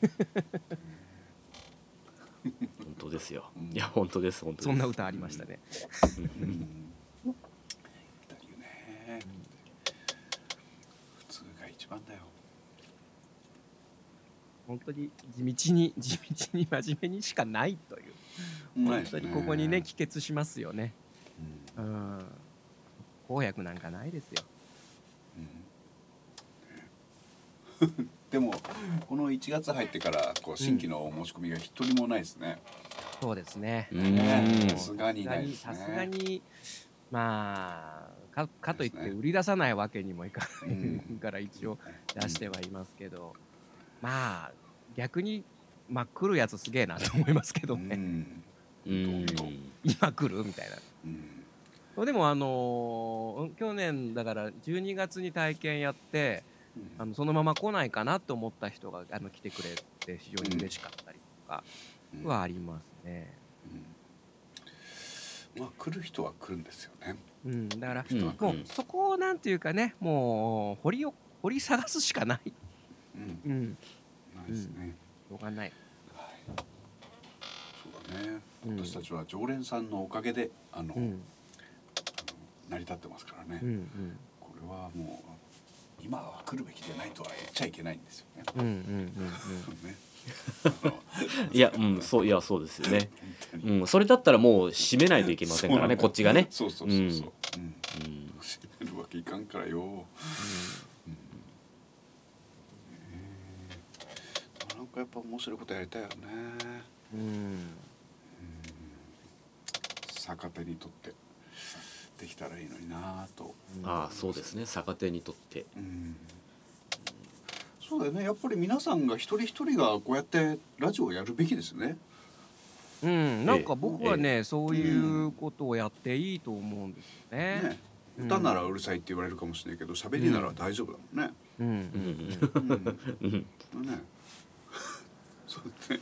[2.97, 3.49] 当ですよ。
[3.57, 3.71] うん。
[3.71, 4.67] いや本当です本当です。
[4.67, 5.59] そんな歌ありましたね。
[6.17, 6.67] うん。
[7.25, 9.19] 生きたいよね
[11.17, 12.19] 普通が一番だよ
[14.67, 15.09] 本当に
[15.55, 18.13] 地道に 地道に真面目にしかないという。
[18.75, 20.93] 本当にここにね帰結しますよね。
[21.77, 21.87] うんう
[22.19, 22.25] ん。
[23.27, 24.43] 公約なんかないですよ。
[27.79, 28.53] うん でも
[29.07, 32.59] この1月入ってからこう新規のお申し込みが一人もないですね。
[33.21, 33.89] そうですね。
[34.69, 36.07] さすがにないですさすがね。
[36.07, 36.41] に
[37.11, 41.77] まあかかといって売り出さないわけにもいかないうんから一応
[42.13, 43.33] 出してはいますけど、
[44.01, 44.51] まあ
[44.95, 45.43] 逆に
[45.89, 47.95] まあ来るやつすげえなと思いますけどね。
[47.95, 48.43] うん
[48.87, 49.25] うん。
[49.83, 50.77] 今来るみたいな。
[51.05, 51.35] うん
[52.03, 56.43] でもあのー去年だから12月に体験やって
[56.97, 61.63] あのそのまま来ないかなと思った人があの来てくれて非常に嬉しかったりとか
[62.21, 63.31] うんはありますね。
[65.55, 67.15] うんまあ来る人は来るんですよね。
[67.45, 72.53] うん、だからうんもうそこをなんていうかねもう掘りを掘り探すしかない。
[73.15, 73.77] うんうん、
[74.35, 74.95] ないですね。
[75.29, 75.71] しょうがない。
[76.13, 76.29] はい。
[77.83, 78.41] そうだね。
[78.67, 81.19] うん私たちは常連さんのおかげであの、うんあの
[82.69, 83.59] 成り立ってますからね。
[83.61, 88.43] うんうんこれはもう今は来るべきでないとは言っちゃいけないんですよね。
[88.55, 89.07] うんうんうん
[89.83, 89.95] ね
[90.63, 90.99] あの
[91.53, 93.09] いやうんそういやそうですよね。
[93.63, 96.47] うんそれだったらもう締めないといけませんからねこっちがね。
[96.49, 97.31] そうそうそうそう。
[97.57, 97.63] うん。
[97.63, 100.05] うん閉めるわけいかんからよ。
[104.75, 106.15] なんかやっぱ面白いことやりたいよね。
[107.13, 107.57] うんうん
[110.27, 111.13] 逆手にとって
[112.19, 113.53] できたらいいのになぁと。
[113.83, 115.65] ああそうですね逆手にとって。
[115.77, 116.15] うん
[117.87, 118.23] そうだよね。
[118.23, 121.97] やっぱり皆さんが一人一人がこうやってラジオをやるべきですね。
[123.03, 127.61] うん、なんか僕はね、そういうことをやっていいと思うんですよね。
[127.61, 127.79] ね。
[128.17, 131.33] 歌ならうるさいって言われるかもしれないけど、喋りなら大丈夫だもんね。
[131.59, 131.85] うん、ううんん
[133.21, 134.01] うんうんね。
[135.55, 136.01] そうね。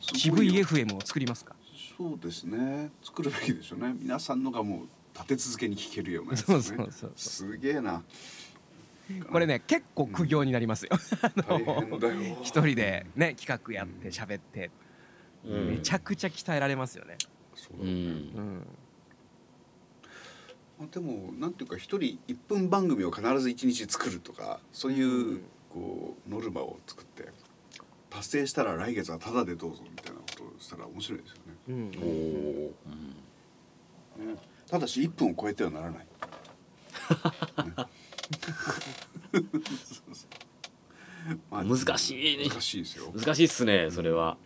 [0.00, 1.54] 渋いすごよ FM を作りますか？
[1.96, 2.90] そうですね。
[3.02, 3.94] 作るべきでしょうね。
[3.98, 6.44] 皆さんのがもう立て続けに聞けるようなやつね。
[6.46, 7.12] そうそうそうそう。
[7.16, 8.02] すげえな。
[9.30, 10.90] これね、結構苦行になりますよ。
[11.46, 12.14] 大変だよ。
[12.42, 14.70] 一人でね、企画やって喋って、
[15.44, 17.16] うんめちゃくちゃ鍛えられますよね。
[17.54, 17.94] うそうだねん
[20.80, 20.90] うん。
[20.90, 27.28] でもなんていうか一人一分番組を必ず一日作るとかそういう、うんこうノルマを作って
[28.10, 31.54] 達成したら来月はタダでどうぞみたいなことをしたら面白いですよね。
[31.68, 32.72] うんおお。
[34.34, 34.36] ね
[34.68, 36.06] ただし1分を超えてはならない。
[41.50, 43.12] まあ難しいね難しいですよ。
[43.14, 44.36] 難しいっすねそれは。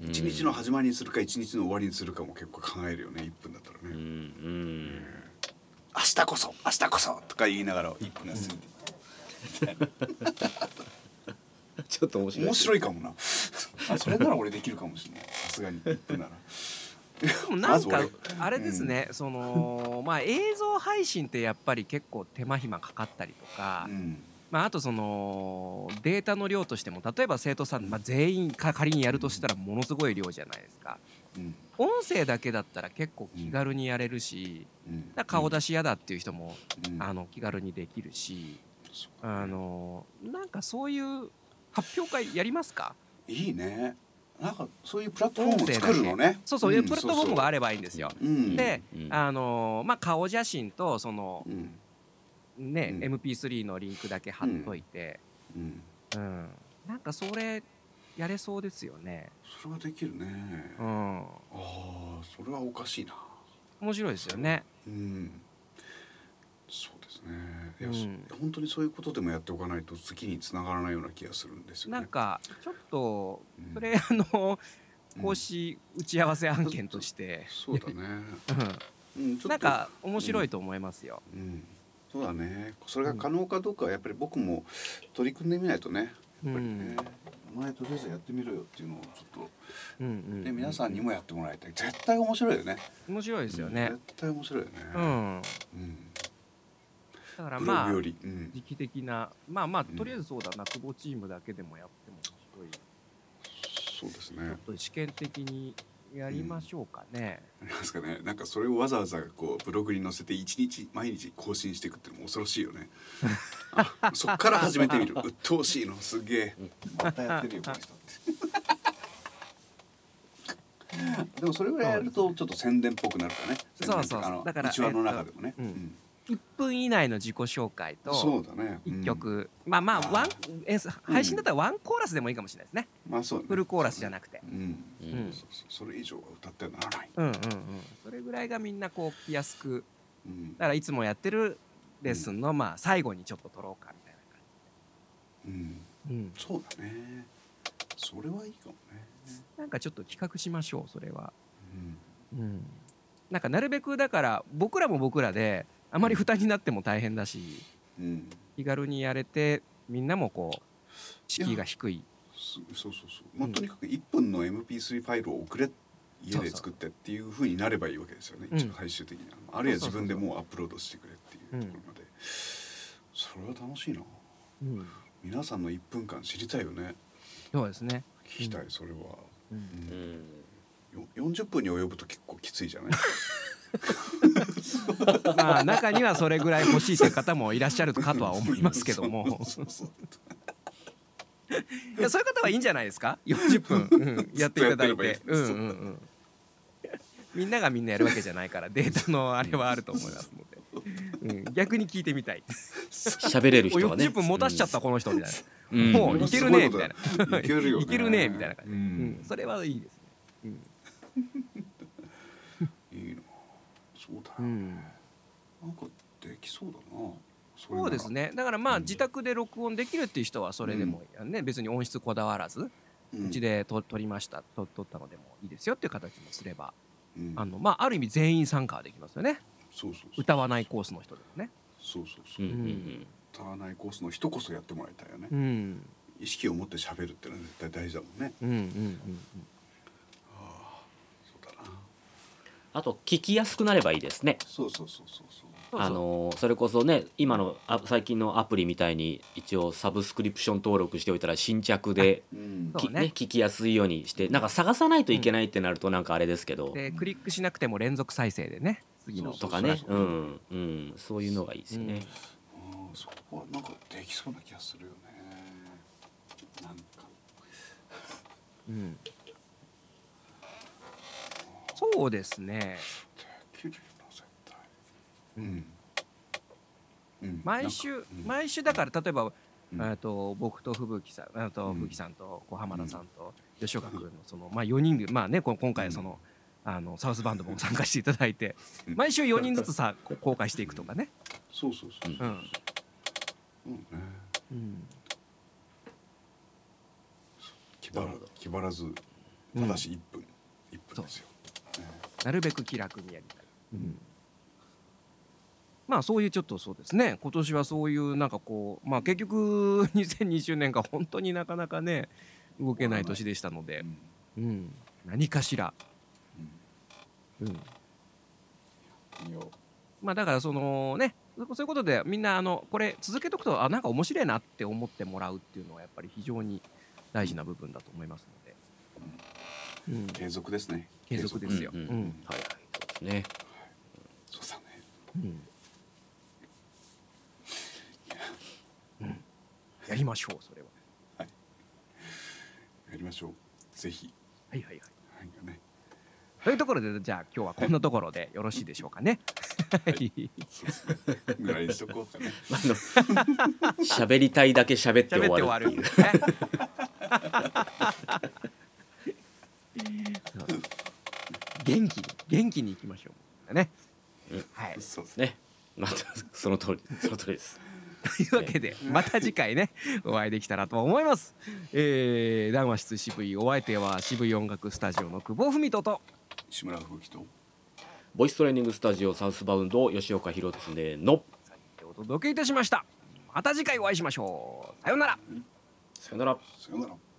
[0.00, 3.96] 一日の始まりにするか一日の終わりにするかも結構考えるよね1分だったらうんうね。
[3.98, 4.94] ん。
[5.94, 8.48] 明日こそ明日こそとか言いながら1分が過ぎ
[9.76, 10.81] て
[11.92, 12.46] ちょっと面白い。
[12.46, 13.12] 面白いかもな。
[13.90, 15.28] あそれなら俺できるかもしれない。
[15.28, 16.30] さすがに1分なら。
[17.20, 18.02] でもなんか
[18.40, 24.22] あれですね、そのまあ映像配信ってやっぱり結構手間暇かかったりとか、うん。
[24.50, 30.98] まあ、あとそのデータの量としても例えば生徒さん、まあ、全員か仮にやるとしたらものすごい量じゃないですか。
[31.36, 31.54] うん。
[31.78, 35.14] 音声だけだったら結構気軽にやれるし、うん。
[35.14, 37.02] だ顔出し嫌だっていう人も、うん。
[37.02, 38.58] あの気軽にできるし
[39.22, 41.30] あのなんかそういう
[41.72, 42.94] 発表会やりますか？
[43.28, 43.96] いいね。
[44.40, 46.40] なんかそういうプラットフォームを作るのね。
[46.44, 48.10] そうそう、んプラットフォームがあれればいいんですよ。
[48.20, 48.56] うん。
[48.56, 49.08] でうん。
[49.12, 52.72] あのまあ、顔写真とそのうん。
[52.72, 53.14] ね、うん。
[53.14, 55.20] MP3 のリンクだけ貼っといて、
[55.56, 55.80] うん。
[56.16, 56.48] うん。
[56.86, 57.62] なんかそれ
[58.16, 59.30] やれそうですよね。
[59.62, 60.74] それはできるね。
[60.78, 63.14] うん、ああそれはおかしいな。
[63.80, 64.64] 面白いですよね。
[64.86, 65.30] うん
[66.72, 67.74] そうですね。
[67.80, 68.24] いや、うん。
[68.26, 71.98] そ本当にそういうことでもやっておかないと次につながらないような気がするんですよね。
[71.98, 73.74] なんかちょっとうん。
[73.74, 74.58] それあの
[75.16, 77.94] うん講師打ち合わせ案件として、そうだね。
[79.18, 79.38] うん。
[79.46, 81.22] なんか面白いと思いますよ。
[81.34, 81.62] うん。
[82.10, 82.72] そうだね。
[82.86, 84.64] それが可能かどうかはやっぱり僕も
[85.12, 86.14] 取り組んでみないとね。
[86.42, 86.96] やっぱりね、
[87.54, 89.48] お前とりあえずやってみろよっていうのをちょっ
[90.00, 91.72] うんうんとで皆さんにもやってもらいたい。
[91.74, 92.76] 絶対面白いよね。
[93.06, 93.92] 面白いですよね。
[94.08, 94.72] 絶対面白いよね。
[94.94, 96.11] うん、うん
[97.42, 98.50] だからまあうん。
[98.54, 99.96] 時期的なまあまあうん。
[99.96, 102.70] とりあえずそうだな久保チームだけでもやっても面白い。
[104.00, 104.46] そうですね。
[104.46, 105.74] ちょっと試験的に
[106.14, 107.42] やりましょうかね。
[107.60, 108.20] ありますかね。
[108.22, 112.88] なんかそれをわざわざこうブログに載せて一日毎日更新していくっていうのも恐ろしいよね。
[113.72, 115.14] あそっから始めてみる。
[115.24, 116.56] 鬱陶しいのすげえ。
[117.02, 118.12] またやってるよこの人って。
[121.40, 123.58] でもそれぐらいやるとちょっと宣伝っぽくなるからね。
[123.74, 124.42] そうそうそう。
[124.44, 125.68] だから内輪の中でもね、えっとうん。
[125.68, 125.94] うん
[126.28, 128.80] 1分以内の自己紹介とそうだね。
[128.86, 130.28] 1曲、まあまあワン
[130.66, 132.88] え配信だったらワンコーラスでもいいかもしれないですね。
[133.08, 134.40] まあそうフルコーラスじゃなくて。
[134.44, 135.32] うん、うん。
[135.68, 137.34] それ以上は歌ってはならない、うんうんうん。
[138.04, 139.84] それぐらいがみんなこう聞きやすく
[140.24, 140.52] うん。
[140.52, 141.58] だからいつもやってる
[142.02, 144.14] レッスンのまあ最後にちょっと撮ろうかみたい
[145.46, 146.14] うん、な感じ。
[146.14, 146.32] うん。
[146.36, 147.26] そうだね。
[147.96, 149.06] それはいいかもね、
[149.56, 151.32] なんかちょっと企画しましょうそれは。
[152.32, 152.38] うん。
[152.38, 152.66] うん。
[153.30, 157.62] なんかなるべくだから僕らも僕らであまり負担になっても大変だし
[158.00, 160.62] うん、気軽にやれてみんなもこう
[161.28, 162.02] 敷居が低い。
[162.34, 165.70] そそうそうそう、まあうんとにかく1分の MP3 ファイルを送れ
[166.24, 168.58] 家で作ってっていうふうになればいいわけですよね、うん。
[168.58, 169.58] 一応最終的には。
[169.58, 174.00] あるいは自分でもうアップロードしてくれっていうところまで、それは楽しいな。
[174.62, 174.86] うん。
[175.22, 176.94] 皆さんの1分間知りたいよね。
[177.52, 178.04] そうですね。
[178.24, 178.98] 聞きたい、それは、
[179.50, 179.54] う。
[179.54, 179.58] うん。
[179.58, 182.92] うんん、よ40分に及ぶと結構きついじゃない？
[185.36, 189.40] まあ中にはそれぐらい欲しいという方もいらっしゃるかとは思いますけども。
[191.98, 194.30] いやそういう方はいいんじゃないですか？40分、うん。
[194.34, 195.20] やっていただいて。
[197.34, 202.42] みんながみんなやるわけじゃないからデータのあれはあると思いますので、うん、逆に聞いてみたい。
[202.90, 204.06] 喋れるお人はね。
[204.06, 205.38] 40分持たしちゃったこの人みたいな、
[205.72, 205.92] うん。
[205.92, 206.90] もういけるねみたい
[207.28, 207.38] な。
[207.38, 208.80] いけるよ、ね、いけるねみたいな感じ、ううん
[209.20, 209.98] ん、それはいいですね、
[210.44, 210.58] うん
[214.12, 214.68] そうだよ、うん、
[215.62, 215.86] なんか
[216.20, 217.10] できそうだな。
[217.56, 218.32] そうですね。
[218.34, 218.82] だからまあうん。
[218.82, 221.42] 自宅で録音できるっていう人はそれでも、ね。
[221.42, 222.70] 別に音質こだわらず
[223.14, 223.26] うん。
[223.26, 226.72] うちでと撮りましたと撮ったのでもいいですよっていう形にすれば。
[227.16, 227.32] うん。
[227.36, 229.40] あのまあある意味全員参加はできますよね。
[229.72, 230.20] そうそうそう。
[230.20, 231.50] 歌わないコースの人でもね。
[231.80, 232.46] そうそうそう。
[232.46, 233.06] うんうんうん。
[233.34, 235.82] 歌わないコースの人こそやってもらいたいよね、うん。
[236.20, 238.32] 意識を持って喋るってのは絶対大事だもんね。
[238.42, 238.98] うんうんうん
[241.24, 241.70] そうだな
[242.74, 244.38] あと聞きやすくなればいいですね。
[244.46, 245.50] そうそうそうそうそう。
[245.70, 252.72] そうそうあのそれこそね今のあ最近のアプリみたいに一応サブスクリプション登録しておいたら新着でうん。
[252.78, 253.12] そうね。
[253.12, 258.84] きね聞きやすいようにしてなんか探さないといけないってなるとなんかあれですけど、でクリックしなくても連続再生でね。
[259.04, 259.76] 次のそうとかね。
[259.76, 259.98] そううそう。
[259.98, 260.40] ん。
[260.50, 260.94] うん。
[260.96, 262.02] そういうのがいいですよね、
[262.54, 264.96] あーそこはなんかできそうな気がするよね。
[266.62, 266.82] なんか。
[268.68, 268.96] うん
[271.92, 272.78] そうですね。
[273.62, 274.56] できるよな絶対
[275.38, 275.64] うん、
[277.22, 278.06] うん毎週うん。
[278.24, 279.30] 毎週だから例えばう
[279.76, 279.82] ん。
[279.82, 281.74] えっと僕と吹雪さんあとうん。
[281.74, 286.18] 吹雪さんとこう浜田さんと吉岡君のそのまあ4人でまあねこ今回その
[286.64, 288.54] あのサウスバンドも参加していただいて
[288.86, 288.96] うん。
[288.96, 291.08] 毎週4人ずつさこう公開していくとかね。
[291.52, 292.30] そうそうそうそうう。
[292.30, 292.50] ん。
[293.66, 293.78] うんね。
[294.52, 294.88] うん。
[298.34, 298.86] 気張らず
[299.54, 300.24] ただし1分、
[300.72, 301.31] 一分ですよ、ね
[302.24, 303.38] なるべく気楽にやりたい、
[303.74, 303.98] うん、
[305.88, 307.18] まあそういうちょっとそうですね。
[307.20, 312.08] 今年はそういうなんかこうまあ結局 2020年が本当になかなかね
[312.60, 313.84] 動けない年でしたので、
[314.38, 314.72] うん、
[315.04, 315.74] 何かしら。
[317.40, 317.48] うん。
[317.48, 317.56] うん。
[320.02, 326.60] まあだからそのねそそういうことでみんなあのこれ続けとくとあなんか面白いなって思ってもらうっていうのはやっぱり非常に
[327.12, 328.28] 大事な部分だと思います
[329.88, 331.70] ので、うん、継続ですね継続ですよ。
[331.74, 332.14] うんうんうん。
[332.24, 332.46] はいはい。
[332.72, 333.22] そうですね。
[334.30, 334.62] そうだね。
[335.16, 335.22] うん。
[339.06, 339.20] うん。
[339.88, 340.68] やりましょうそれは。
[342.90, 343.32] やりましょう。
[343.74, 344.12] ぜひ。
[344.50, 344.80] はいはいはい。
[344.80, 345.46] はい。
[345.46, 345.58] ね
[346.44, 349.20] というところでじゃあ今日はこんなところでよろしいでしょうかね。
[349.70, 350.12] はい。
[351.38, 352.74] ぐらいにしとこうかねあの
[353.84, 355.88] 喋りたいだけ喋って終喋って終わるっていうね。
[361.64, 363.10] 元気に元気にいきましょ
[363.50, 363.70] うね。
[364.30, 364.76] うんはい。
[364.80, 365.36] そうですねね
[365.76, 365.94] また
[366.32, 367.60] その通りその通りです
[368.16, 369.70] というわけでまた次回ね
[370.04, 371.36] お会いできたらと思います。
[371.72, 376.00] えー、談話室渋いお相手は渋い音楽スタジオの久保文人と
[376.50, 377.24] 志村吹雪と
[378.14, 381.24] ボイストレーニングスタジオサウスバウンド吉岡弘恒の
[381.84, 382.84] お届けいたしました。
[383.34, 384.82] また次回お会いしましょう。
[384.82, 385.18] さようなら。
[385.98, 387.11] さよならさよなら